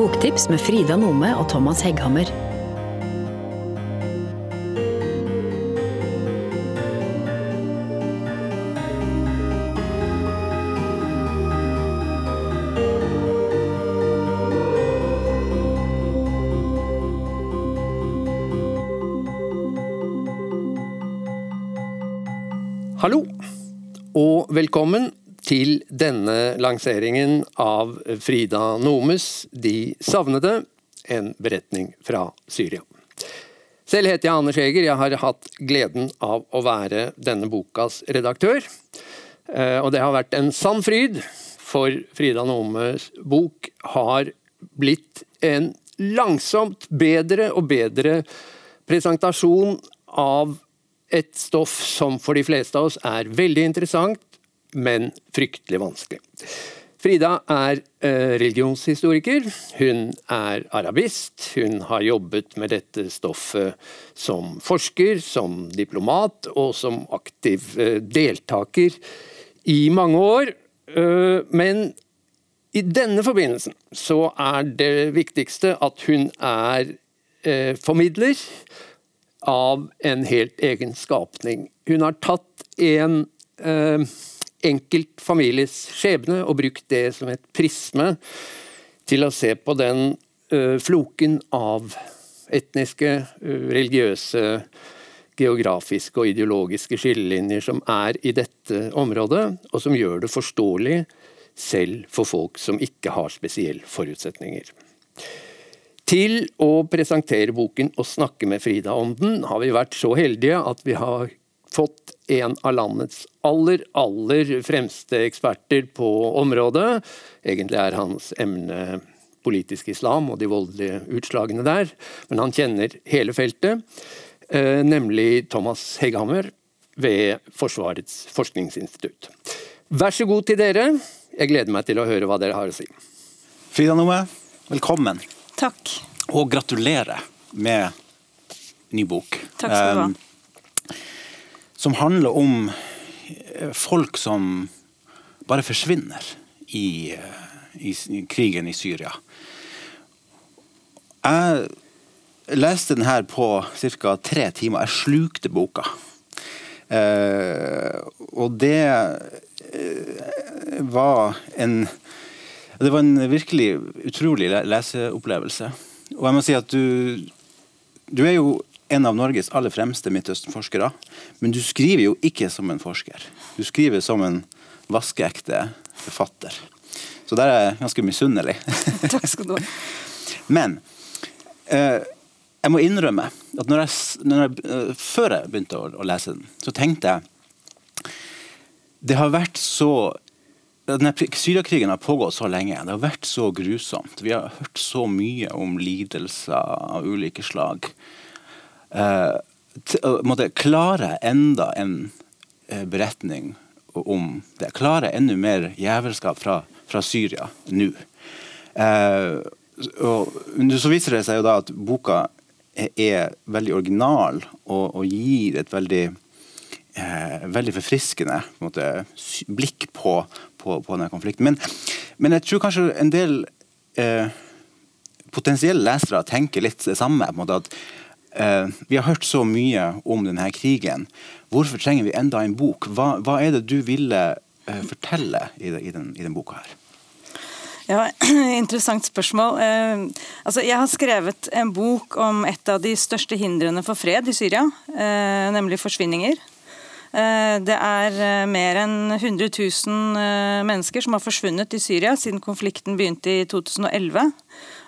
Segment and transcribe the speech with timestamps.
[0.00, 2.24] Boktips med Frida Nome og Thomas Hegghammer.
[23.04, 23.20] Hallo,
[24.16, 25.10] og velkommen
[25.50, 30.60] til denne lanseringen av Frida Nomes De savnede,
[31.10, 32.84] en beretning fra Syria.
[33.90, 38.62] Selv heter jeg Anders Eger, jeg har hatt gleden av å være denne bokas redaktør.
[39.50, 41.18] Eh, og det har vært en sann fryd,
[41.70, 44.30] for Frida Nomes bok har
[44.78, 48.20] blitt en langsomt bedre og bedre
[48.90, 49.76] presentasjon
[50.18, 50.54] av
[51.10, 54.22] et stoff som for de fleste av oss er veldig interessant,
[54.74, 56.20] men fryktelig vanskelig.
[57.00, 59.46] Frida er eh, religionshistoriker,
[59.78, 63.78] hun er arabist, hun har jobbet med dette stoffet
[64.12, 68.98] som forsker, som diplomat og som aktiv eh, deltaker
[69.72, 70.52] i mange år.
[70.92, 71.86] Eh, men
[72.76, 76.98] i denne forbindelsen så er det viktigste at hun er
[77.80, 78.36] formidler
[79.48, 81.70] av en helt egen skapning.
[81.88, 83.22] Hun har tatt en
[84.66, 88.14] enkelt families skjebne og brukt det som et prisme
[89.08, 90.12] til å se på den
[90.82, 91.94] floken av
[92.50, 94.42] etniske, religiøse,
[95.40, 100.96] geografiske og ideologiske skillelinjer som er i dette området, og som gjør det forståelig
[101.60, 104.70] selv for folk som ikke har spesielle forutsetninger.
[106.10, 110.58] Til å presentere boken og snakke med Frida om den, har vi vært så heldige
[110.58, 111.30] at vi har
[111.70, 117.00] fått en av landets aller, aller fremste eksperter på området.
[117.42, 119.00] Egentlig er hans emne
[119.44, 121.90] politisk islam og de voldelige utslagene der,
[122.28, 123.84] men han kjenner hele feltet.
[124.50, 126.50] Eh, nemlig Thomas Hegghammer
[127.00, 129.30] ved Forsvarets forskningsinstitutt.
[129.88, 130.90] Vær så god til dere.
[131.34, 132.86] Jeg gleder meg til å høre hva dere har å si.
[133.70, 134.22] Frida Nome,
[134.70, 135.22] velkommen.
[135.58, 135.96] Takk.
[136.34, 137.94] Og gratulerer med
[138.94, 139.38] ny bok.
[139.58, 140.10] Takk skal du ha.
[141.80, 144.68] Som handler om eh, folk som
[145.48, 146.26] bare forsvinner
[146.76, 149.14] i, eh, i, i krigen i Syria.
[151.24, 151.70] Jeg
[152.60, 154.16] leste den her på ca.
[154.20, 154.84] tre timer.
[154.84, 155.86] Jeg slukte boka.
[156.92, 157.96] Eh,
[158.36, 158.84] og det
[159.72, 161.86] eh, var en
[162.80, 163.74] det var en virkelig
[164.08, 165.72] utrolig leseopplevelse.
[166.16, 167.20] Og jeg må si at du,
[168.08, 168.54] du er jo
[168.90, 170.90] en av Norges aller fremste Midtøsten-forskere,
[171.38, 173.22] men du skriver jo ikke som en forsker.
[173.56, 174.40] Du skriver som en
[174.90, 176.56] vaskeekte forfatter.
[177.30, 178.56] Så der er jeg ganske misunnelig.
[179.12, 179.60] Takk skal du ha.
[180.50, 180.80] Men
[181.70, 182.02] eh,
[182.60, 183.92] jeg må innrømme at når jeg,
[184.26, 188.10] når jeg, uh, før jeg begynte å, å, lese den, så tenkte jeg
[189.00, 189.92] Det har vært så
[190.90, 192.74] Syriakrigen har pågått så lenge.
[192.74, 194.24] Det har vært så grusomt.
[194.26, 197.86] Vi har hørt så mye om lidelser av ulike slag.
[198.90, 199.36] Eh,
[200.26, 202.10] måtte klare enda en
[202.68, 203.54] eh, beretning
[203.92, 204.72] om det.
[204.74, 207.92] Klare enda mer jævelskap fra, fra Syria nå.
[208.74, 209.38] Eh,
[209.80, 212.26] så viser det seg jo da at boka
[212.74, 216.04] er, er veldig original og, og gir et veldig
[216.94, 218.90] eh, veldig forfriskende på måte,
[219.48, 220.14] blikk på,
[220.60, 221.50] på, på, denne konflikten.
[221.50, 221.58] Men,
[222.18, 223.40] men, jeg tror kanskje en del
[224.00, 224.30] eh,
[225.34, 227.26] potensielle lesere tenker litt det samme.
[227.26, 227.78] på en måte at eh,
[228.30, 231.08] Vi har hørt så mye om denne krigen.
[231.50, 232.86] Hvorfor trenger vi enda en bok?
[232.94, 234.20] Hva, hva er det du ville
[234.70, 236.76] eh, fortelle i, i, den, i den boka her?
[237.90, 238.04] Ja,
[238.62, 239.58] Interessant spørsmål.
[239.58, 240.04] Eh,
[240.44, 244.36] altså, jeg har skrevet en bok om et av de største hindrene for fred i
[244.36, 244.62] Syria,
[244.94, 246.38] eh, nemlig forsvinninger.
[247.10, 252.14] Eh, det er eh, mer enn 100 000 eh, mennesker som har forsvunnet i Syria
[252.14, 254.30] siden konflikten begynte i 2011.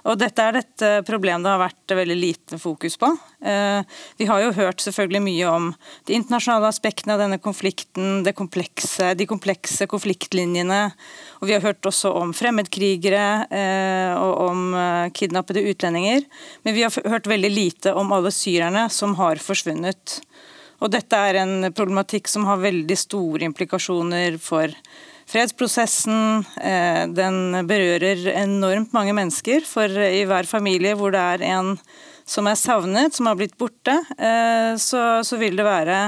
[0.02, 3.06] Og dette er et problem det har vært veldig lite fokus på.
[4.18, 5.68] Vi har jo hørt selvfølgelig mye om
[6.08, 10.80] de internasjonale aspektene av denne konflikten, komplekse, de komplekse konfliktlinjene.
[11.38, 13.28] Og vi har hørt også om fremmedkrigere
[14.18, 14.74] og om
[15.14, 16.26] kidnappede utlendinger.
[16.66, 20.18] Men vi har hørt veldig lite om alle syrerne som har forsvunnet.
[20.82, 24.74] Og dette er en problematikk som har veldig store implikasjoner for
[25.32, 26.44] fredsprosessen.
[26.60, 29.64] Eh, den berører enormt mange mennesker.
[29.68, 31.76] For i hver familie hvor det er en
[32.28, 35.98] som er savnet, som har blitt borte, eh, så, vil det være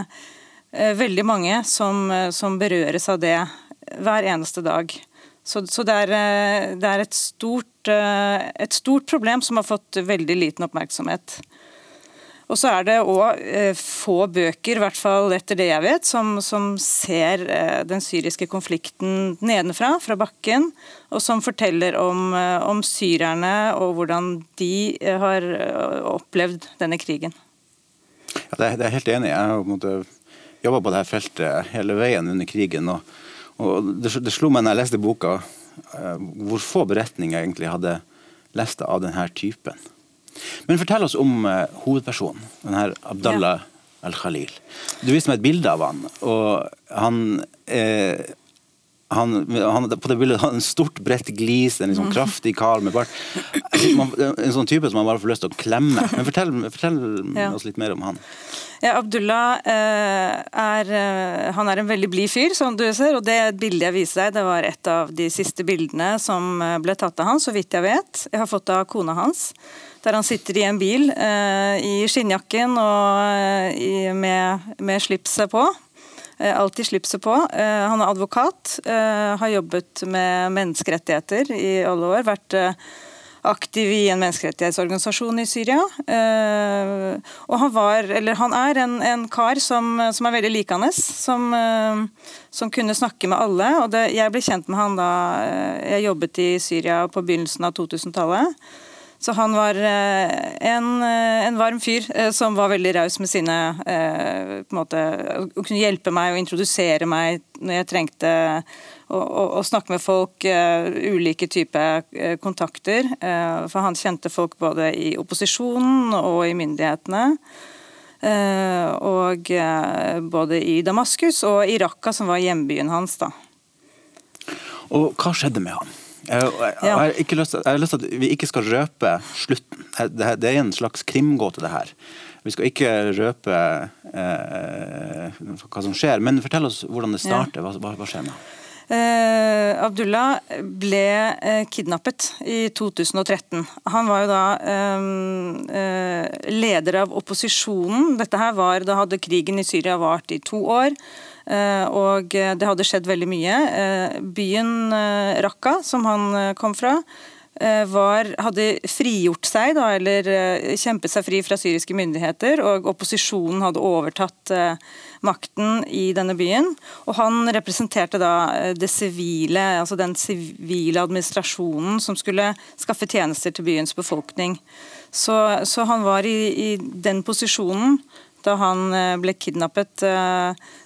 [0.72, 3.38] eh, veldig mange som, som berøres av det
[3.98, 4.94] hver eneste dag.
[5.44, 10.36] Så, så det, er, det er et, stort, et stort problem som har fått veldig
[10.38, 11.36] liten oppmerksomhet.
[12.44, 16.04] Og så er det òg eh, få bøker, i hvert fall etter det jeg vet,
[16.04, 20.68] som, som ser eh, den syriske konflikten nedenfra, fra bakken,
[21.08, 25.46] og som forteller om, eh, om syrerne og hvordan de har
[26.10, 27.32] opplevd denne krigen.
[28.34, 29.32] Ja, det, er, det er helt enig.
[29.32, 30.06] Jeg har
[30.64, 32.92] jobba på dette feltet hele veien under krigen.
[32.92, 33.16] og,
[33.56, 35.38] og det, det, slo meg når jeg leste boka,
[35.94, 37.98] hvor få beretninger jeg egentlig hadde
[38.54, 39.93] lest av denne typen.
[40.68, 43.90] Men fortell oss om uh, hovedpersonen, denne Abdallah ja.
[44.10, 44.52] al-Khalil.
[45.02, 47.20] Du viste meg et bilde av han, og han
[47.66, 48.34] eh,
[49.14, 52.94] han, han, på det bildet har en stort, bredt glis, en liksom kraftig kar med
[52.94, 53.10] bart.
[53.74, 56.04] En sånn type som man bare får lyst til å klemme.
[56.14, 56.98] Men Fortell, fortell
[57.36, 57.50] ja.
[57.54, 58.18] oss litt mer om han.
[58.82, 60.34] Ja, Abdullah eh,
[60.64, 63.20] er, eh, han er en veldig blid fyr, som du ser.
[63.20, 66.96] og Det bildet jeg viser deg, det var et av de siste bildene som ble
[66.98, 68.26] tatt av han, så vidt jeg vet.
[68.32, 69.52] Jeg har fått det av kona hans
[70.04, 75.50] der han sitter i en bil eh, i skinnjakken og eh, i, med, med slipset
[75.52, 75.64] på.
[76.38, 77.34] Eh, alltid slipset på.
[77.52, 82.22] Eh, han er advokat, eh, har jobbet med menneskerettigheter i alle år.
[82.24, 82.54] vært
[83.44, 85.76] aktiv i en menneskerettighetsorganisasjon i Syria.
[87.46, 91.52] og han, var, han er en, en kar som, som, er veldig likende, som,
[92.50, 93.68] som, kunne snakke med alle.
[93.82, 95.10] og det, Jeg ble kjent med han da
[95.84, 98.56] jeg jobbet i Syria på begynnelsen av 2000-tallet.
[99.24, 103.30] Så han var eh, en, eh, en varm fyr eh, som var veldig raus med
[103.30, 105.00] sine på en måte,
[105.48, 108.32] Å kunne hjelpe meg og introdusere meg når jeg trengte
[109.08, 112.04] å, å, å snakke med folk, ulike typer
[112.42, 113.08] kontakter.
[113.20, 117.24] For han kjente folk både i opposisjonen og i myndighetene.
[119.00, 119.52] Og
[120.34, 121.78] både i Damaskus og i
[122.12, 123.16] som var hjembyen hans.
[123.22, 123.30] da.
[124.90, 126.00] Og hva skjedde med han?
[126.24, 129.14] Jeg, jeg, jeg, har ikke lyst jeg har lyst til at vi ikke skal røpe
[129.36, 129.86] slutten.
[130.14, 131.94] Det, det er en slags krimgåte, det her.
[132.44, 133.60] Vi skal ikke røpe
[134.12, 137.64] eh, hva som skjer, men fortell oss hvordan det starter.
[137.64, 138.34] Hva, hva skjer nå?
[138.92, 141.06] Eh, Abdullah ble
[141.40, 143.62] eh, kidnappet i 2013.
[143.94, 145.06] Han var jo da eh,
[145.80, 148.18] eh, leder av opposisjonen.
[148.20, 150.92] Dette her var, Da hadde krigen i Syria vart i to år.
[151.44, 153.60] Eh, og det hadde skjedd veldig mye.
[153.68, 156.98] Eh, byen eh, Raqqa, som han kom fra,
[157.86, 160.26] var, hadde frigjort seg, da, eller
[160.74, 164.50] kjempet seg fri fra syriske myndigheter, og opposisjonen hadde overtatt
[165.22, 166.66] makten i denne byen.
[167.06, 168.32] Og han representerte da
[168.74, 174.58] det sivile, altså den sivile administrasjonen som skulle skaffe tjenester til byens befolkning.
[175.14, 178.00] Så, så han var i, i den posisjonen
[178.44, 178.88] da han
[179.22, 180.04] ble kidnappet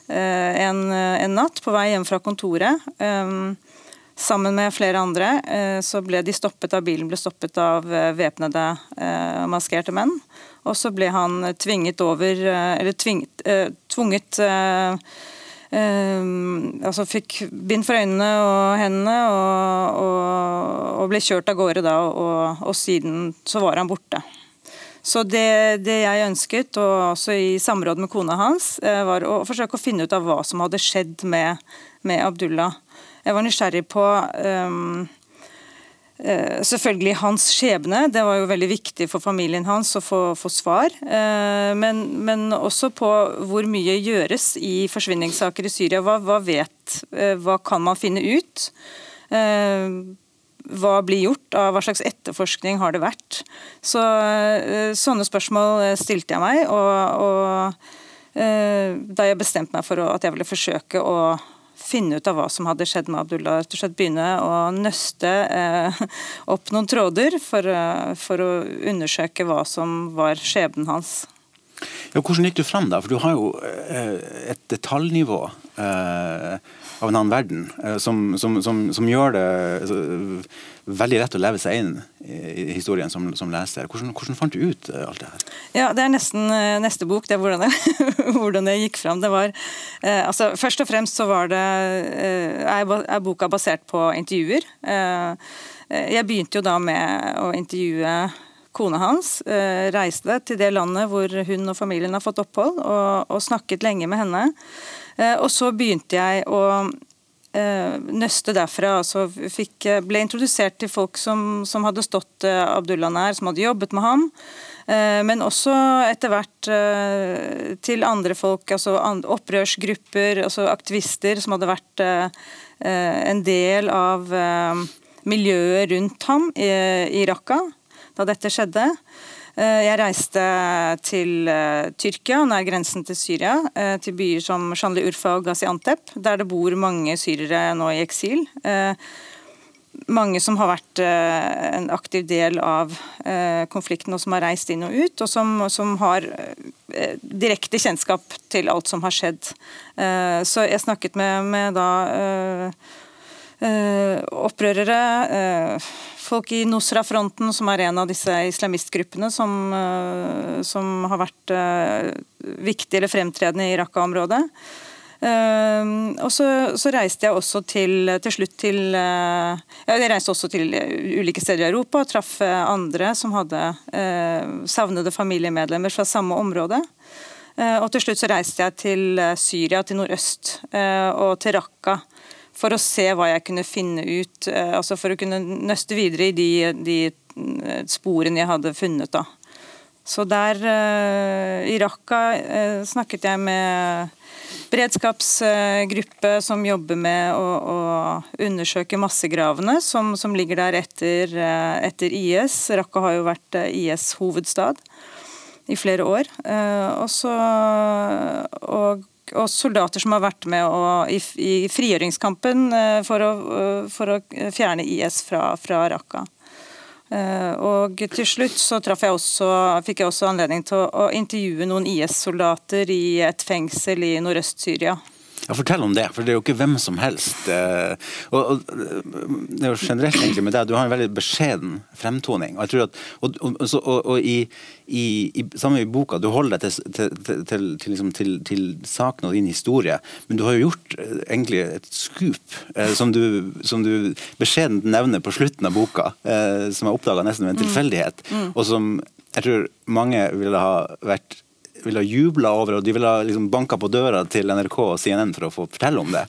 [0.09, 2.81] Eh, en, en, natt på vei hjem fra kontoret.
[2.99, 3.33] Eh,
[4.19, 7.85] sammen med flere andre eh, så ble de stoppet av bilen ble stoppet av
[8.19, 8.65] væpnede,
[9.53, 10.15] maskerte menn.
[10.67, 13.45] Og så ble han tvinget over Eller tvinget,
[13.89, 14.41] tvunget
[15.69, 21.95] altså fikk bind for øynene og hendene og, og, og ble kjørt av gårde da,
[22.09, 24.21] og, og siden så var han borte.
[25.03, 29.41] Så det, det, jeg ønsket, og også i samråd med kona hans, eh, var å
[29.49, 31.63] forsøke å finne ut av hva som hadde skjedd med,
[32.07, 32.77] med Abdullah.
[33.25, 35.07] Jeg var nysgjerrig på um,
[36.19, 40.95] selvfølgelig hans skjebne, det var jo veldig viktig for familien hans å få, få svar.
[41.79, 43.11] Men, men, også på
[43.47, 46.01] hvor mye gjøres i forsvinningssaker i Syria.
[46.03, 46.97] Hva, hva, vet,
[47.39, 48.71] hva kan man finne ut?
[50.69, 53.43] Hva blir gjort, av hva slags etterforskning har det vært.
[53.81, 56.91] Så, eh, sånne spørsmål eh, stilte jeg meg, og,
[57.25, 61.39] og eh, da jeg bestemte meg for at jeg ville forsøke å
[61.79, 63.63] finne ut av hva som hadde skjedd med Abdullah.
[63.63, 65.31] rett og slett Begynne å nøste
[66.53, 67.65] opp noen tråder for,
[68.19, 68.51] for, å
[68.91, 71.23] undersøke hva som var skjebnen hans.
[72.13, 72.99] Ja, hvordan gikk du frem da?
[73.01, 75.45] For du har jo et detaljnivå
[76.99, 79.45] av en annen verden, eh, som, som, som, som gjør det
[79.83, 79.99] altså,
[80.89, 81.93] veldig lett å leve seg inn
[82.25, 83.87] i historien som, som leser.
[83.91, 85.47] Hvordan, hvordan, fant du ut eh, alt det her?
[85.77, 87.29] Ja, Det er nesten eh, neste bok.
[87.29, 89.23] Det er hvordan jeg, hvordan jeg gikk fram.
[89.23, 89.55] Det var,
[90.03, 91.65] eh, altså, først og fremst så var det
[92.19, 94.67] eh, er boka basert på intervjuer.
[94.83, 95.57] Eh,
[95.89, 98.15] jeg begynte jo da med å intervjue
[98.79, 99.41] kona hans.
[99.43, 103.87] Eh, reiste til det landet hvor hun og familien har fått opphold, og, og snakket
[103.87, 104.49] lenge med henne.
[105.19, 108.99] Eh, og så begynte jeg å eh, nøste derfra.
[109.01, 113.67] altså fikk, Ble introdusert til folk som, som hadde stått eh, Abdullah nær, som hadde
[113.67, 114.27] jobbet med ham.
[114.89, 115.73] Men også
[116.09, 116.69] etter hvert
[117.85, 118.95] til andre folk, altså
[119.35, 122.03] opprørsgrupper, altså aktivister som hadde vært
[122.81, 124.33] en del av
[125.29, 126.71] miljøet rundt ham i,
[127.21, 127.59] i Raqqa
[128.17, 128.87] da dette skjedde.
[129.59, 130.43] Jeg reiste
[131.03, 131.49] til
[131.99, 133.57] Tyrkia, nær grensen til Syria,
[133.99, 138.45] til byer som Shanli Urfa og Gaziantep, der det bor mange syrere nå i eksil
[140.07, 142.93] mange som har vært eh, en aktiv del av
[143.25, 147.81] eh, konflikten og som har reist inn og ut, og som, som har eh, direkte
[147.81, 149.53] kjennskap til alt som har skjedd.
[150.47, 151.89] Så jeg snakket med, med da
[154.31, 154.99] opprørere,
[156.29, 159.57] folk i Nusra-fronten, som er en av disse islamistgruppene som,
[160.67, 161.55] som har vært
[162.63, 164.43] viktige eller fremtredende i Raqqa-området.
[165.19, 166.45] Uh, og så,
[166.79, 169.59] så, reiste jeg også til, til slutt til uh,
[169.89, 174.63] Jeg reiste også til ulike steder i Europa og traff eh, andre som hadde uh,
[174.71, 176.79] savnede familiemedlemmer fra samme område.
[177.59, 180.61] og til slutt så reiste jeg til Syria, til nordøst
[181.19, 181.97] og til Raqqa
[182.59, 186.35] for å se hva jeg kunne finne ut, altså for å kunne nøste videre i
[186.35, 186.99] de, de
[187.87, 189.13] sporene jeg hadde funnet.
[189.15, 189.23] da.
[190.09, 190.59] Så der
[191.69, 192.21] i Raqqa
[192.89, 194.17] snakket jeg med
[194.73, 197.79] beredskapsgruppe som jobber med å, å
[198.45, 202.57] undersøke massegravene som, som, ligger der etter, eh, etter IS.
[202.77, 204.81] Raqqa har jo vært eh, IS' hovedstad
[205.69, 206.29] i flere år.
[206.45, 207.33] Eh, Også,
[208.69, 212.69] og, og, soldater som har vært med å, i, i, frigjøringskampen
[213.07, 213.31] for å,
[213.93, 214.19] for å,
[214.55, 216.25] fjerne IS fra, fra Raqqa.
[217.09, 219.49] Eh, og til slutt så jeg også,
[219.87, 224.99] fikk jeg også anledning til å, å intervjue noen IS-soldater i et fengsel i Nordøst-Syria.
[225.49, 227.47] Ja, Fortell om det, for det er jo ikke hvem som helst.
[227.49, 227.95] Eh,
[228.37, 232.59] og, og det er jo generelt egentlig med deg, Du har en veldig beskjeden fremtoning.
[232.59, 233.39] Og jeg tror at, og,
[233.81, 234.37] og, og i,
[234.85, 237.09] i, i, samme i boka, du holder deg til,
[237.49, 239.97] til, til, liksom, til, saken og din historie,
[240.29, 244.85] men du har jo gjort eh, egentlig et skup eh, som, du, som du beskjedent
[244.85, 247.65] nevner på slutten av boka, eh, som jeg oppdaga nesten ved en mm.
[247.65, 248.27] tilfeldighet.
[248.29, 248.49] Mm.
[248.53, 248.99] og som
[249.37, 251.43] jeg tror mange ville ha vært
[251.85, 255.49] ville jubla over, og de ville liksom banka på døra til NRK og CNN for
[255.49, 256.25] å få fortelle om det.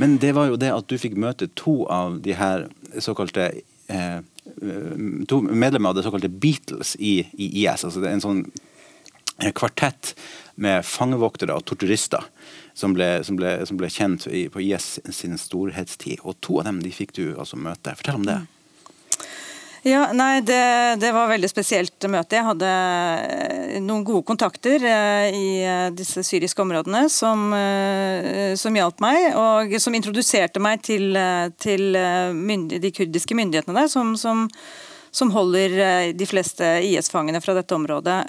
[0.00, 2.68] Men det var jo det at du fikk møte to av de her
[3.02, 3.50] såkalte
[3.92, 4.20] eh,
[5.28, 7.84] to medlemmer av det såkalte Beatles i, i IS.
[7.84, 8.44] altså det er En sånn
[9.56, 10.12] kvartett
[10.60, 12.26] med fangevoktere og torturister
[12.74, 16.22] som ble, som ble, som ble kjent i, på IS sin storhetstid.
[16.22, 17.94] Og to av dem de fikk du altså møte.
[17.98, 18.38] Fortell om det.
[19.82, 20.62] Ja, nei, det,
[21.02, 22.36] det var veldig spesielt møte.
[22.38, 27.50] Jeg hadde eh, noen gode kontakter eh, i eh, disse syriske områdene som,
[28.58, 31.18] som hjalp meg, og som introduserte meg til,
[31.58, 34.46] til de kurdiske myndighetene der, som, som,
[35.10, 38.20] som holder de fleste IS-fangene fra dette området.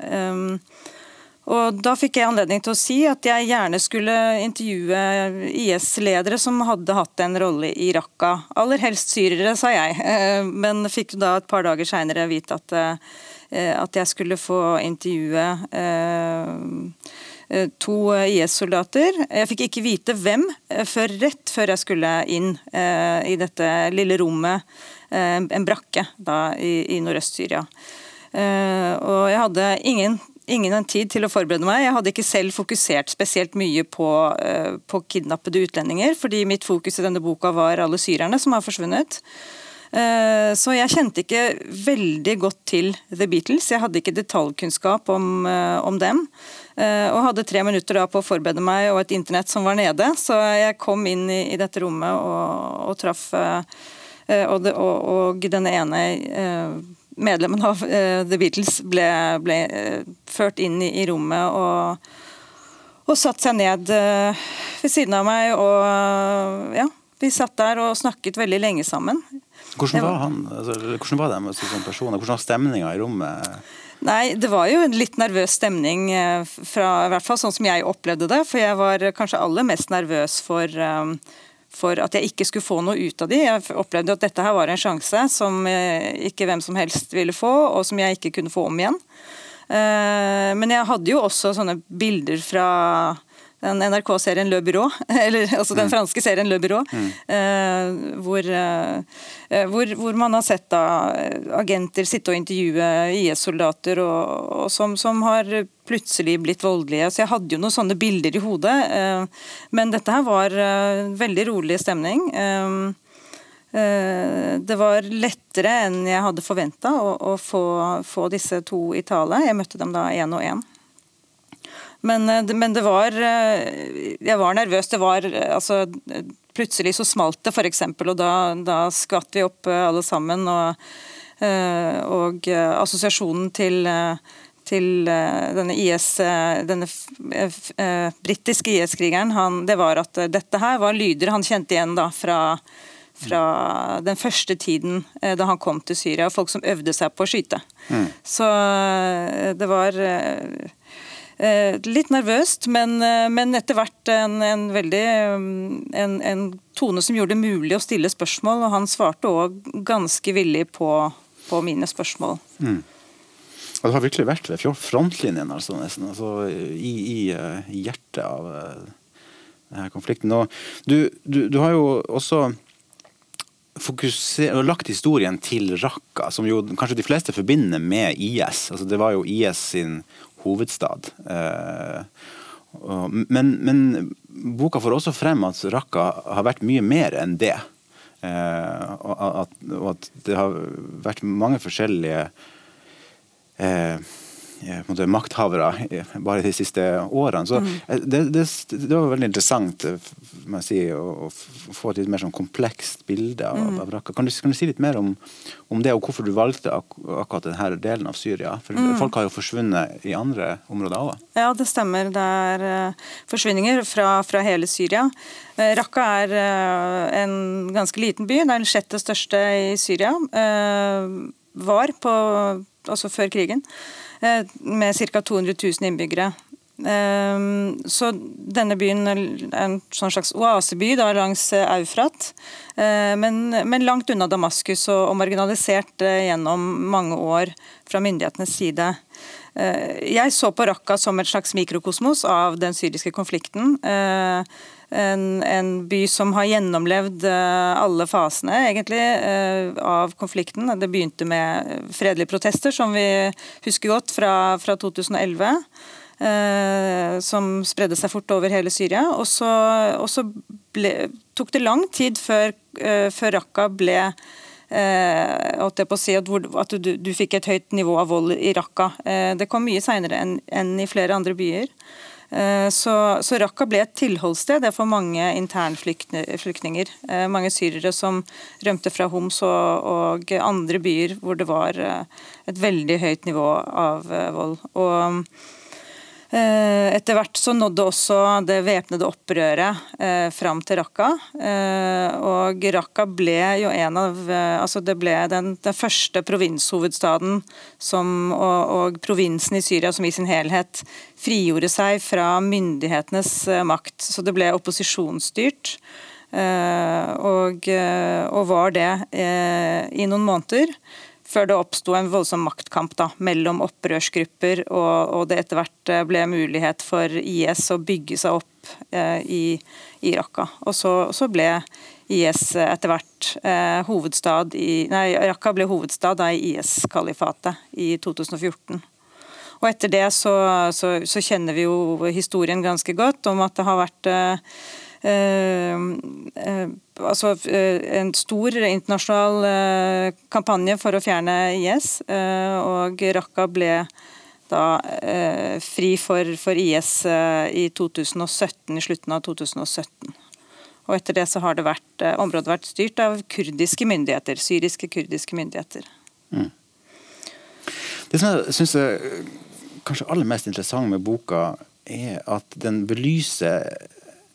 [1.51, 4.13] Og Da fikk jeg anledning til å si at jeg gjerne skulle
[4.45, 8.31] intervjue IS-ledere som hadde hatt en rolle i Raqqa.
[8.59, 12.73] Aller helst syrere, sa jeg, eh, men fikk da et par dager seinere vite at,
[12.73, 15.45] eh, at, jeg skulle få intervjue
[15.83, 19.27] eh, to IS-soldater.
[19.27, 20.47] Jeg fikk ikke vite hvem
[20.87, 24.63] før rett før jeg skulle inn i dette lille rommet,
[25.11, 27.61] en brakke da, i, i Nordøst-Syria.
[28.33, 30.17] Og jeg hadde ingen
[30.51, 31.85] ingen tid til å forberede meg.
[31.85, 36.99] Jeg hadde ikke selv fokusert spesielt mye på, uh, på kidnappede utlendinger, fordi mitt fokus
[36.99, 39.21] i denne boka var alle syrerne som har forsvunnet.
[39.93, 41.43] Uh, så jeg kjente ikke
[41.85, 43.69] veldig godt til The Beatles.
[43.71, 46.27] Jeg hadde ikke detaljkunnskap om, uh, om dem.
[46.73, 50.07] og hadde tre minutter da på å forberede meg og et internett som var nede.
[50.17, 55.75] Så jeg kom inn i, i dette rommet og, og traff og, og, og, denne
[55.77, 56.01] ene
[57.17, 59.05] medlemmen av uh, The Beatles ble,
[59.43, 62.09] ble uh, ført inn i, i rommet og,
[63.07, 64.45] og satt seg ned uh,
[64.81, 65.53] ved siden av meg.
[65.57, 66.87] Og ja,
[67.21, 69.21] vi satt der og snakket veldig lenge sammen.
[69.77, 70.43] Hvordan var han?
[70.51, 72.19] Altså, hvordan var de som personer?
[72.19, 73.63] Hvordan var stemninga i rommet?
[74.03, 76.09] Nei, Det var jo en litt nervøs stemning,
[76.43, 78.41] fra, i hvert fall sånn som jeg opplevde det.
[78.49, 80.67] For jeg var kanskje aller mest nervøs for
[81.73, 83.39] for at jeg ikke skulle få noe ut av de.
[83.41, 87.35] Jeg opplevde at dette her var en sjanse som eh, ikke hvem som helst ville
[87.35, 88.99] få, og som jeg ikke kunne få om igjen.
[89.67, 92.67] Eh, men jeg hadde jo også sånne bilder fra
[93.63, 94.89] den NRK-serien Le Byrå,
[95.25, 95.91] eller altså den mm.
[95.93, 97.09] franske serien Le Byrå, mm.
[97.35, 100.83] eh, hvor, eh, hvor, hvor, man har sett da
[101.59, 102.89] agenter sitte og intervjue
[103.21, 104.01] IS-soldater
[104.71, 105.49] som, som, har
[105.87, 107.09] plutselig blitt voldelige.
[107.11, 108.75] Så jeg hadde jo noen sånne bilder i hodet.
[108.97, 110.57] Eh, men dette her var
[111.19, 112.27] veldig rolig stemning.
[113.73, 117.63] Det var lettere enn jeg hadde forventa å, å få,
[118.05, 119.41] få, disse to i tale.
[119.47, 120.61] Jeg møtte dem da én og én.
[122.03, 124.91] Men, eh, men, det var eh, Jeg var nervøs.
[124.91, 125.85] Det var altså
[126.53, 128.31] plutselig så smalt det, f.eks., og da,
[128.61, 130.47] da skvatt vi opp alle sammen.
[130.47, 130.87] og,
[132.13, 133.87] og assosiasjonen til
[134.63, 136.05] til denne IS,
[136.63, 136.87] denne
[138.23, 139.33] britiske IS-krigeren,
[139.67, 142.37] det var at dette her var lyder han kjente igjen da fra
[143.13, 146.29] fra den første tiden eh, da han kom til Syria.
[146.33, 147.59] Folk som øvde seg på å skyte.
[147.89, 148.07] Mm.
[148.25, 150.71] Så eh, det var eh,
[151.37, 152.97] litt nervøst, men,
[153.33, 155.03] men etter hvert en, en veldig
[155.97, 156.43] en, en,
[156.77, 158.65] tone som gjorde det mulig å stille spørsmål.
[158.67, 160.89] Og han svarte òg ganske villig på,
[161.49, 162.37] på mine spørsmål.
[162.63, 162.81] Mm.
[163.83, 168.45] Og det har virkelig vært ved frontlinjen, altså, nesten, altså, i, i, i, hjertet av
[169.73, 170.31] denne konflikten.
[170.87, 172.45] Du, du, du har jo også
[173.73, 178.69] og lagt historien til Raqqa, som jo kanskje de fleste forbinder med IS.
[178.71, 180.03] Altså, det var jo IS sin
[180.43, 181.11] hovedstad.
[181.29, 182.01] Eh,
[183.29, 183.79] men, men,
[184.57, 186.07] boka får også frem at Raqqa
[186.37, 187.55] har vært mye mer enn det.
[188.23, 190.57] Eh, og, at, og, at, det har
[191.05, 192.25] vært mange forskjellige
[193.61, 194.13] eh,
[194.87, 195.71] måte, makthavere
[196.23, 197.47] bare de siste årene.
[197.47, 197.71] Så mm.
[197.87, 200.11] Eh, det, det, det, var veldig interessant eh,
[200.65, 201.29] si, å, å,
[201.73, 203.79] få et litt mer sånn komplekst bilde av, mm.
[203.83, 204.15] av Raqqa.
[204.15, 205.13] Kan, kan, du si litt mer om,
[205.69, 208.55] om, det, og hvorfor du valgte ak akkurat denne delen av Syria?
[208.63, 208.95] For mm.
[209.01, 211.23] Folk har jo forsvunnet i andre områder òg?
[211.37, 212.11] Ja, det stemmer.
[212.13, 215.05] Det er uh, forsvinninger fra, fra, hele Syria.
[215.57, 217.35] Uh, Raqqa er uh, en
[217.75, 218.43] ganske liten by.
[218.43, 219.41] Det er den sjette største
[219.71, 220.13] i Syria.
[221.53, 222.13] var på,
[222.89, 223.61] altså før krigen.
[224.23, 225.21] Eh, med ca.
[225.21, 226.31] 200 000 innbyggere.
[226.85, 228.11] Ehm, så
[228.55, 229.19] denne byen er
[229.59, 232.31] en sånn slags oaseby da, langs eh, Eufrat,
[232.75, 237.53] eh, men, men, langt unna Damaskus og, og marginalisert gjennom mange år
[237.89, 238.89] fra myndighetenes side.
[239.53, 243.75] Jeg så på Raqqa som et slags mikrokosmos av den syriske konflikten
[244.93, 250.69] en, en, by som har gjennomlevd eh, alle fasene egentlig eh, av konflikten.
[250.79, 253.07] Det begynte med fredelige protester, som vi
[253.65, 255.63] husker godt fra, fra 2011.
[256.23, 259.07] Eh, som spredde seg fort over hele Syria.
[259.17, 260.23] Og så
[260.75, 260.93] ble,
[261.35, 264.41] tok det lang tid før, eh, før Raqqa ble eh,
[265.99, 268.91] si at, hvor, at du, du, fikk et høyt nivå av vold i Raqqa.
[269.05, 271.69] Eh, det kom mye seinere enn, enn i flere andre byer.
[272.33, 276.93] Eh, så, så Raqqa ble et tilholdssted for mange internflyktninger.
[277.09, 278.23] Eh, mange syrere som
[278.65, 283.49] rømte fra Homs og, og, andre byer hvor det var eh, et veldig høyt nivå
[283.61, 284.57] av vold.
[284.73, 285.62] Og Eh,
[286.33, 288.15] etter hvert så nådde også
[288.47, 291.09] det væpnede opprøret eh, fram til Raqqa.
[291.37, 297.43] Eh, og Raqqa ble jo en av eh, altså Det ble den, den første provinshovedstaden
[297.77, 300.81] som, og, og, provinsen i Syria som i sin helhet
[301.19, 303.99] frigjorde seg fra myndighetenes eh, makt.
[304.01, 305.77] Så det ble opposisjonsstyrt.
[306.33, 310.71] Eh, og, og, var det i noen måneder
[311.27, 316.03] før det oppsto en voldsom maktkamp da, mellom opprørsgrupper, og, og, det etter hvert eh,
[316.07, 320.47] ble mulighet for IS å bygge seg opp eh, i, Raqqa.
[320.67, 321.47] Og så, så, ble
[322.11, 328.81] IS etter hvert eh, hovedstad i Nei, Raqqa ble hovedstad da, i IS-kalifatet i 2014.
[329.63, 330.33] Og etter det så,
[330.75, 334.41] så, så, kjenner vi jo historien ganske godt om at det har vært eh, Eh,
[334.41, 334.82] eh,
[337.03, 343.83] altså eh, en stor internasjonal kampanje for å fjerne IS, og Raqqa ble
[344.51, 344.65] da
[345.63, 350.13] fri for, for IS i 2017, i slutten av 2017.
[350.83, 355.35] Og etter det så har det vært, området vært styrt av kurdiske myndigheter, syriske kurdiske
[355.39, 355.87] myndigheter.
[356.35, 356.51] Mm.
[358.11, 358.99] Det som jeg syns er
[359.87, 363.67] kanskje aller mest interessant med boka, er at den belyser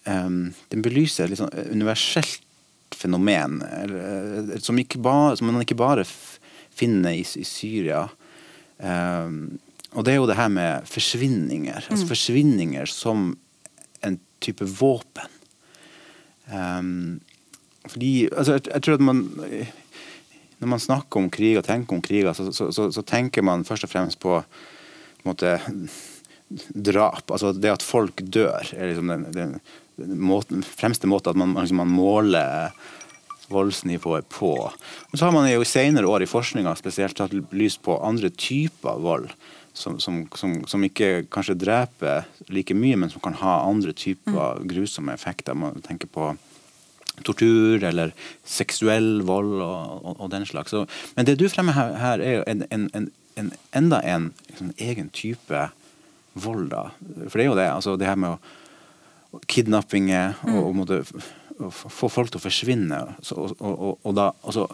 [0.09, 0.42] um,
[0.73, 2.44] den belyser et sånn universelt
[2.97, 6.07] fenomen eller, eh, som, bare, som, man ikke bare
[6.75, 8.07] finner i, i Syria.
[8.79, 9.59] Um,
[9.97, 11.88] og det er jo det her med forsvinninger.
[11.88, 12.11] Altså mm.
[12.11, 13.33] forsvinninger som
[14.07, 15.35] en type våpen.
[16.53, 17.18] Um,
[17.88, 19.18] fordi altså, jeg, jeg, tror at man
[20.59, 23.64] Når man snakker om krig og tenker om kriger, så, så, så, så, tenker man
[23.64, 25.53] først og fremst på, på en måte,
[26.75, 27.31] drap.
[27.31, 29.53] Altså det at folk dør, er liksom den, den
[30.07, 32.73] måten, fremste måte at man, liksom, man måler
[33.49, 34.73] voldsnivået på.
[35.11, 38.31] Men så har man jo i senere år i forskninga spesielt tatt lys på andre
[38.31, 39.33] typer vold.
[39.79, 44.59] Som, som, som, som, ikke kanskje dreper like mye, men som kan ha andre typer
[44.59, 44.65] mm.
[44.73, 45.55] grusomme effekter.
[45.55, 46.33] Man tenker på
[47.27, 48.11] tortur eller
[48.47, 50.75] seksuell vold og, og, og den slags.
[50.75, 50.85] Så,
[51.15, 54.73] men det du fremmer her, her er jo en, en, en, en, enda en liksom,
[54.83, 55.69] egen type
[56.35, 56.73] vold.
[56.75, 56.89] da.
[57.29, 57.71] For det er jo det.
[57.71, 58.57] altså det her med å
[59.49, 61.03] kidnappinger og, og måtte
[61.59, 64.67] få folk til å forsvinne, så, og, og, og, da også,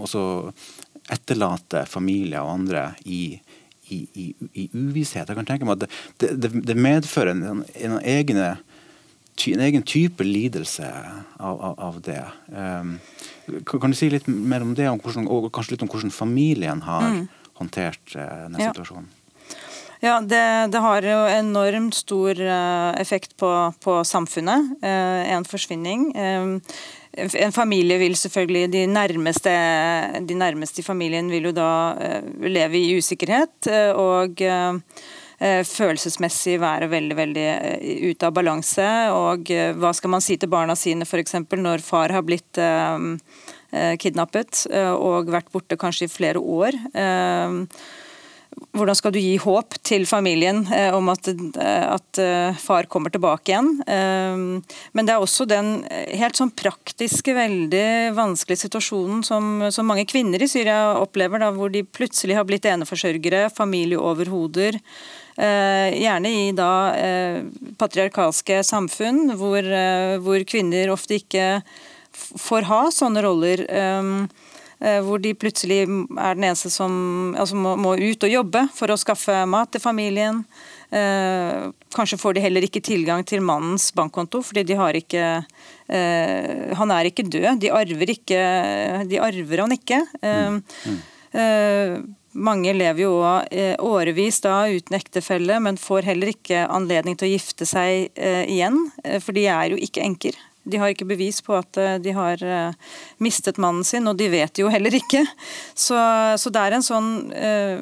[0.00, 0.22] også
[1.10, 3.34] etterlate familier og andre i,
[3.90, 4.26] i, i,
[4.62, 5.28] i uvisshet.
[5.28, 5.88] Jeg kan tenke meg at
[6.22, 8.52] det, det, det medfører en, en, egne,
[9.50, 12.22] en, egen type lidelse av, av, av det.
[12.54, 12.96] Um,
[13.66, 16.84] kan, du si litt mer om det, om hvordan, og kanskje litt om hvordan familien
[16.86, 17.24] har mm.
[17.58, 18.70] håndtert uh, denne ja.
[18.70, 19.10] situasjonen?
[20.00, 20.40] Ja, det,
[20.72, 23.50] det, har jo enormt stor uh, effekt på,
[23.84, 24.72] på samfunnet.
[24.80, 26.10] Uh, en forsvinning.
[27.10, 29.52] En familie vil selvfølgelig De nærmeste,
[30.24, 31.70] de nærmeste i familien vil jo da
[32.38, 33.66] leve i usikkerhet.
[33.98, 34.38] og
[35.66, 37.46] følelsesmessig være veldig veldig
[38.12, 38.86] ute av balanse.
[39.10, 41.34] Og hva skal man si til barna sine f.eks.
[41.50, 42.62] når far har blitt
[43.70, 46.74] Eh, kidnappet eh, og vært borte kanskje i flere år.
[48.50, 50.62] Eh, hvordan skal du gi håp til familien
[50.94, 52.20] om at, at,
[52.62, 53.68] far kommer tilbake igjen?
[53.86, 60.42] Men det er også den helt sånn praktiske, veldig vanskelige situasjonen som, som mange kvinner
[60.42, 64.78] i Syria opplever, da, hvor de plutselig har blitt eneforsørgere, familieoverhoder.
[65.40, 66.72] Gjerne i da
[67.80, 69.66] patriarkalske samfunn, hvor,
[70.22, 71.48] hvor kvinner ofte ikke
[72.12, 73.64] får ha sånne roller.
[73.68, 74.12] Eh,
[74.80, 78.96] hvor de plutselig er den eneste som altså må, må, ut og jobbe for å
[78.96, 80.38] skaffe mat til familien.
[80.90, 85.26] Eh, kanskje får de heller ikke tilgang til mannens bankkonto, fordi de har ikke
[85.92, 87.60] eh, Han er ikke død.
[87.60, 88.40] De arver, ikke,
[89.10, 90.00] de arver han ikke.
[90.24, 90.62] Mm.
[90.88, 90.98] Mm.
[91.30, 92.00] Eh,
[92.32, 93.14] mange lever jo
[93.50, 98.44] eh, årevis da uten ektefelle, men får heller ikke anledning til å gifte seg eh,
[98.50, 98.78] igjen,
[99.22, 100.38] for de er jo ikke enker.
[100.70, 102.90] De har ikke bevis på at eh, de har eh,
[103.22, 105.24] mistet mannen sin, og de vet jo heller ikke.
[105.74, 105.98] Så,
[106.40, 107.80] så det er en sånn eh,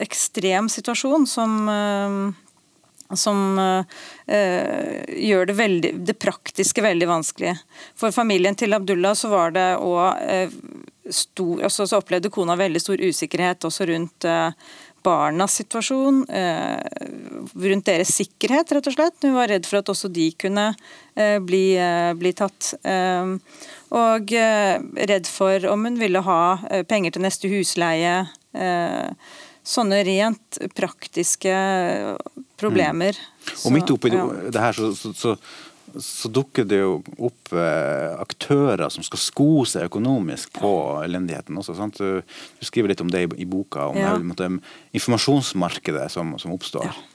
[0.00, 7.56] ekstrem situasjon som, eh, som eh, gjør det, veldig, det, praktiske veldig vanskelig.
[7.98, 10.54] For familien til Abdullah så var det òg eh,
[11.10, 14.26] stor altså, Så opplevde kona veldig stor usikkerhet også rundt
[15.02, 16.80] barnas situasjon, eh,
[17.54, 19.16] rundt deres sikkerhet, rett og slett.
[19.22, 20.70] Hun var redd for at også de kunne
[21.16, 22.74] eh, bli, eh, bli tatt.
[23.90, 24.32] Og
[25.10, 26.42] redd for om hun ville ha
[26.86, 28.12] penger til neste husleie.
[29.66, 31.54] Sånne rent praktiske
[32.60, 33.18] problemer.
[33.18, 33.56] Mm.
[33.66, 34.28] Og midt oppi ja.
[34.46, 35.34] det her så, så, så
[35.98, 40.72] så dukker det jo opp eh, aktører som skal sko seg økonomisk på
[41.04, 41.76] elendigheten også.
[41.78, 42.00] Sant?
[42.00, 42.20] Du,
[42.64, 44.14] skriver litt om det i, boka, om ja.
[44.38, 44.50] det,
[44.96, 46.90] informasjonsmarkedet som, som oppstår.
[46.90, 47.06] Ja.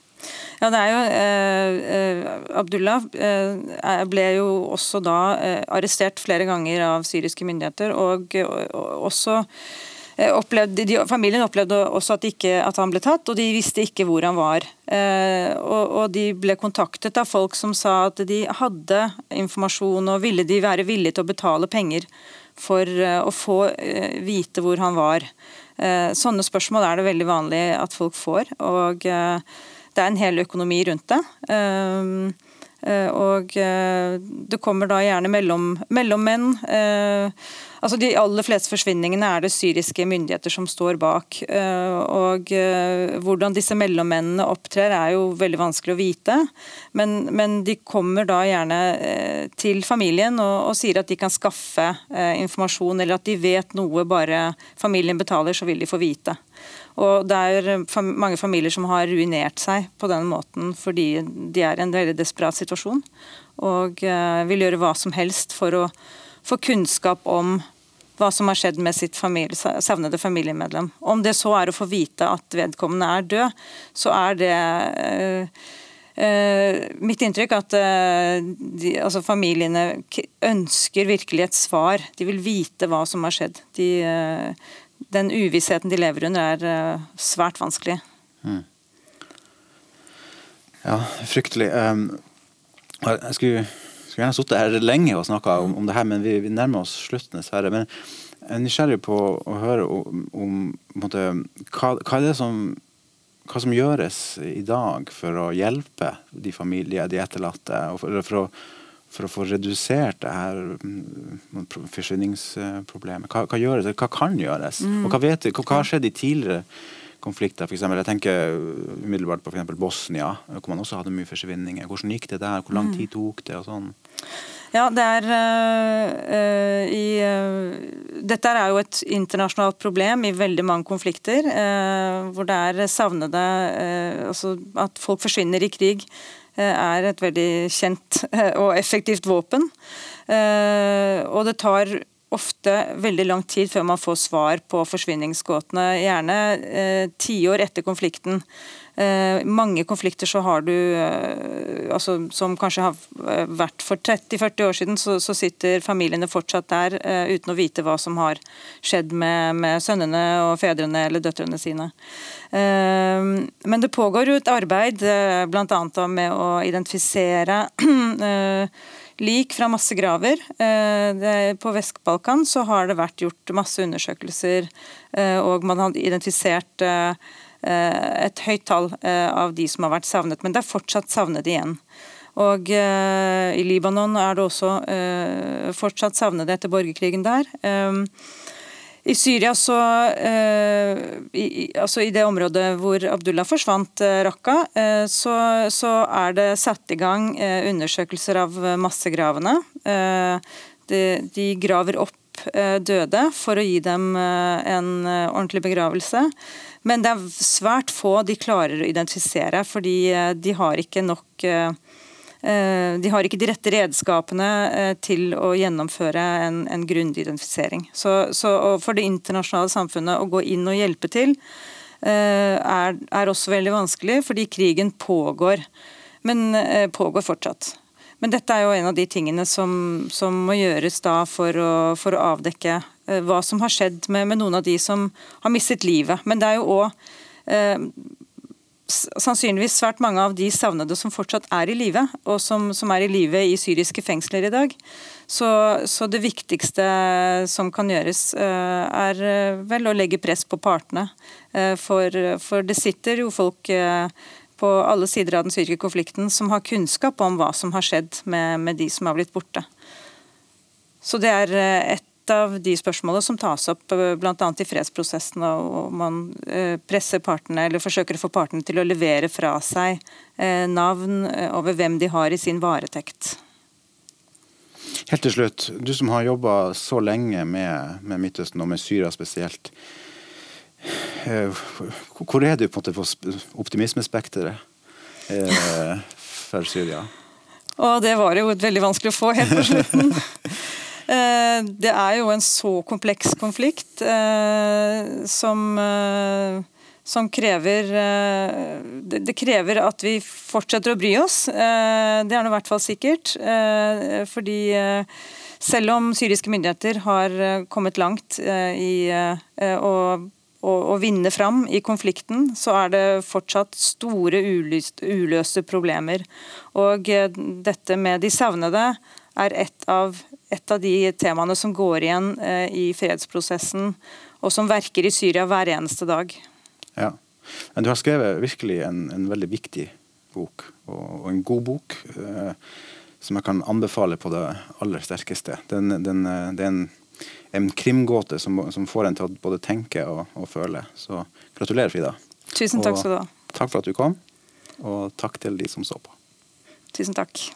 [0.57, 6.47] Ja, det er jo eh, eh Abdullah eh, ble jo også da eh, arrestert flere
[6.49, 12.53] ganger av syriske myndigheter, og, og også Eh, opplevde, de, familien opplevde også at, ikke,
[12.63, 14.63] at, han ble tatt, og de visste ikke hvor han var.
[14.87, 19.01] Eh, og, og, De ble kontaktet av folk som sa at de hadde
[19.35, 22.07] informasjon og ville de være villige til å betale penger
[22.55, 25.27] for eh, å få eh, vite hvor han var.
[25.75, 28.55] Eh, sånne spørsmål er det veldig vanlig at folk får.
[28.63, 29.55] og eh,
[29.91, 31.21] Det er en hel økonomi rundt det.
[32.85, 36.51] Og Det kommer da gjerne mellom, mellommenn.
[37.85, 41.37] Altså De aller fleste forsvinningene er det syriske myndigheter som står bak.
[41.45, 46.39] Eh, og eh, Hvordan disse mellommennene opptrer er jo veldig vanskelig å vite.
[46.97, 51.29] Men, men de kommer da gjerne eh, til familien og, og, sier at de kan
[51.29, 54.47] skaffe informasjon, eller at de vet noe bare
[54.81, 56.33] familien betaler, så vil de få vite.
[57.01, 61.79] Og Det er mange familier som har ruinert seg på den måten fordi de er
[61.79, 63.03] i en veldig desperat situasjon
[63.65, 64.01] og
[64.49, 65.83] vil gjøre hva som helst for å
[66.45, 67.57] få kunnskap om
[68.19, 70.91] hva som har skjedd med sitt familie, savnede familiemedlem.
[70.99, 73.65] Om det så er å få vite at vedkommende er død,
[73.97, 74.53] så er det
[76.15, 79.85] uh, mitt inntrykk at uh, de, altså familiene
[80.45, 82.05] ønsker virkelig et svar.
[82.15, 83.59] De vil vite hva som har skjedd.
[83.75, 83.89] De,
[84.97, 87.99] den uvissheten de lever under, er svært vanskelig.
[88.45, 88.63] Mm.
[90.85, 91.71] Ja, fryktelig.
[91.73, 92.07] Um,
[93.05, 93.65] jeg skulle
[94.15, 96.85] skulle gjerne sittet her lenge og snakka om, om, det her, men vi, vi, nærmer
[96.85, 97.71] oss slutten, dessverre.
[97.73, 100.53] Men jeg er nysgjerrig på å høre om, om
[100.95, 101.25] måte,
[101.75, 102.61] hva, hva, er det som
[103.45, 107.75] hva som gjøres i dag for å hjelpe de familier, de etterlatte,
[108.07, 108.47] eller for, å,
[109.15, 113.31] for å, få redusert det her mm, forsvinningsproblemet?
[113.31, 114.83] Hva, hva, gjøres, hva kan gjøres?
[114.85, 115.01] Mm.
[115.05, 116.61] Og hva, vet, hva, hva har skjedd i tidligere
[117.25, 117.65] konflikter.
[117.65, 118.53] For eksempel, jeg tenker
[119.01, 121.87] umiddelbart på for Bosnia, hvor man også hadde mye forsvinninger.
[121.89, 122.61] Hvordan gikk det der?
[122.61, 122.97] Hvor lang mm.
[122.99, 123.57] tid tok det?
[123.57, 123.89] og sånn?
[124.73, 127.75] Ja, det er uh, i, uh,
[128.25, 131.45] Dette er jo et internasjonalt problem i veldig mange konflikter.
[131.45, 133.43] Uh, hvor det er savnede
[134.29, 136.07] Altså at folk forsvinner i krig.
[136.55, 138.23] er et veldig kjent
[138.55, 139.65] og effektivt våpen.
[140.29, 141.89] Og det tar
[142.31, 145.83] ofte veldig lang tid før man får svar på forsvinningsgåtene.
[145.99, 146.37] Gjerne
[147.19, 148.39] tiår etter konflikten.
[148.97, 152.95] Eh, mange konflikter så har du eh, altså, Som kanskje har
[153.27, 156.95] eh, vært for 30-40 år siden, så, så, sitter familiene fortsatt der
[157.27, 158.39] uten å vite hva som har
[158.85, 161.89] skjedd med, med sønnene og fedrene eller døtrene sine.
[162.51, 165.01] Men det pågår jo et arbeid
[165.51, 165.79] bl.a.
[166.07, 167.57] med å identifisere
[169.27, 170.39] lik fra massegraver.
[171.61, 174.69] På Vest-Balkan så har det vært gjort masse undersøkelser,
[175.43, 176.85] og man har identifisert
[177.65, 181.47] et høyt tall eh, av de som har vært savnet, men det er fortsatt savnet
[181.49, 181.77] igjen.
[182.41, 184.73] Og eh, I Libanon er det også
[185.77, 187.47] fortsatt savnede etter borgerkrigen der.
[189.05, 189.75] I Syria, så,
[191.37, 191.45] i,
[191.77, 194.55] altså i det området hvor Abdullah forsvant, Raqqa,
[195.05, 195.35] så,
[195.69, 199.59] så, er det satt i gang undersøkelser av massegravene.
[200.89, 201.03] De,
[201.37, 202.41] de graver opp
[202.81, 206.25] døde for å gi dem en ordentlig begravelse.
[206.85, 211.45] Men det er svært få de klarer å identifisere, fordi eh, de har ikke nok
[211.49, 211.71] eh,
[212.45, 214.49] eh, de har ikke de rette redskapene
[215.05, 217.87] til å gjennomføre en, en grundig identifisering.
[217.93, 221.33] Så, så For det internasjonale samfunnet å gå inn og hjelpe til
[222.05, 225.63] er, er også veldig vanskelig, fordi krigen pågår.
[226.27, 226.51] Men
[226.93, 227.71] pågår fortsatt.
[228.21, 229.71] Men dette er jo en av de tingene som,
[230.13, 234.39] som må gjøres da for å, for å avdekke hva som har skjedd med, med,
[234.41, 235.09] noen av de som
[235.43, 236.23] har mistet livet.
[236.25, 237.09] Men det er jo òg
[237.45, 237.81] eh,
[238.85, 243.05] sannsynligvis svært mange av de savnede som fortsatt er i live, og som, som, er
[243.05, 244.73] i live i syriske fengsler i dag.
[245.25, 245.49] Så,
[245.89, 246.85] så det viktigste
[247.49, 251.09] som kan gjøres, eh, er eh, vel å legge press på partene.
[251.79, 252.11] For,
[252.43, 253.69] for det sitter jo folk
[254.59, 258.21] på alle sider av den syriske konflikten som har kunnskap om hva som har skjedd
[258.23, 259.63] med, med de som har blitt borte.
[261.05, 264.33] Så det er eh, et av de spørsmålene som tas opp eh, bl.a.
[264.35, 265.43] i fredsprosessen.
[265.45, 270.01] og Man eh, presser partene, eller forsøker å få partene til å levere fra seg
[270.35, 271.21] navn
[271.55, 273.37] over hvem de har i sin varetekt.
[275.07, 279.11] Helt til slutt, du som har jobba så lenge med, med Midtøsten og med Syria
[279.13, 279.71] spesielt.
[281.25, 281.49] Eh,
[282.19, 284.55] hvor er du på, en måte på optimismespekteret
[285.33, 286.01] eh,
[286.49, 287.03] for Syria?
[287.75, 290.13] Og det var jo veldig vanskelig å få helt på slutten.
[291.05, 294.01] Eh, det er jo en så kompleks konflikt
[295.29, 295.61] som,
[297.05, 297.89] som krever
[299.05, 301.45] Det krever at vi fortsetter å bry oss.
[301.47, 303.35] Det er nå i hvert fall sikkert.
[304.31, 304.59] Fordi
[305.65, 307.37] selv om syriske myndigheter har
[307.71, 309.93] kommet langt i å
[310.65, 316.25] å, vinne fram i konflikten, så er det fortsatt store uløst, uløste problemer.
[316.77, 317.29] Og eh,
[317.65, 318.87] dette med de savnede
[319.35, 320.17] er et av,
[320.53, 323.93] et av de temaene som går igjen eh, i fredsprosessen,
[324.41, 326.33] og som verker i Syria hver eneste dag.
[326.95, 327.13] Ja,
[327.73, 329.87] Men du har skrevet virkelig en, en veldig viktig
[330.33, 331.97] bok, og, og en god bok.
[332.15, 332.53] Eh,
[333.25, 334.43] som jeg kan anbefale på det
[334.83, 335.57] aller sterkeste.
[335.71, 336.85] Den, den, eh, det er en
[337.55, 340.83] en krimgåte som, som, får en til å både tenke og, og føle.
[340.95, 341.23] Så
[341.55, 342.11] gratulerer, Frida.
[342.51, 343.25] Tusen takk skal du ha.
[343.55, 344.17] Takk for at du kom,
[344.83, 346.11] og takk til de som så på.
[346.95, 347.47] Tusen takk.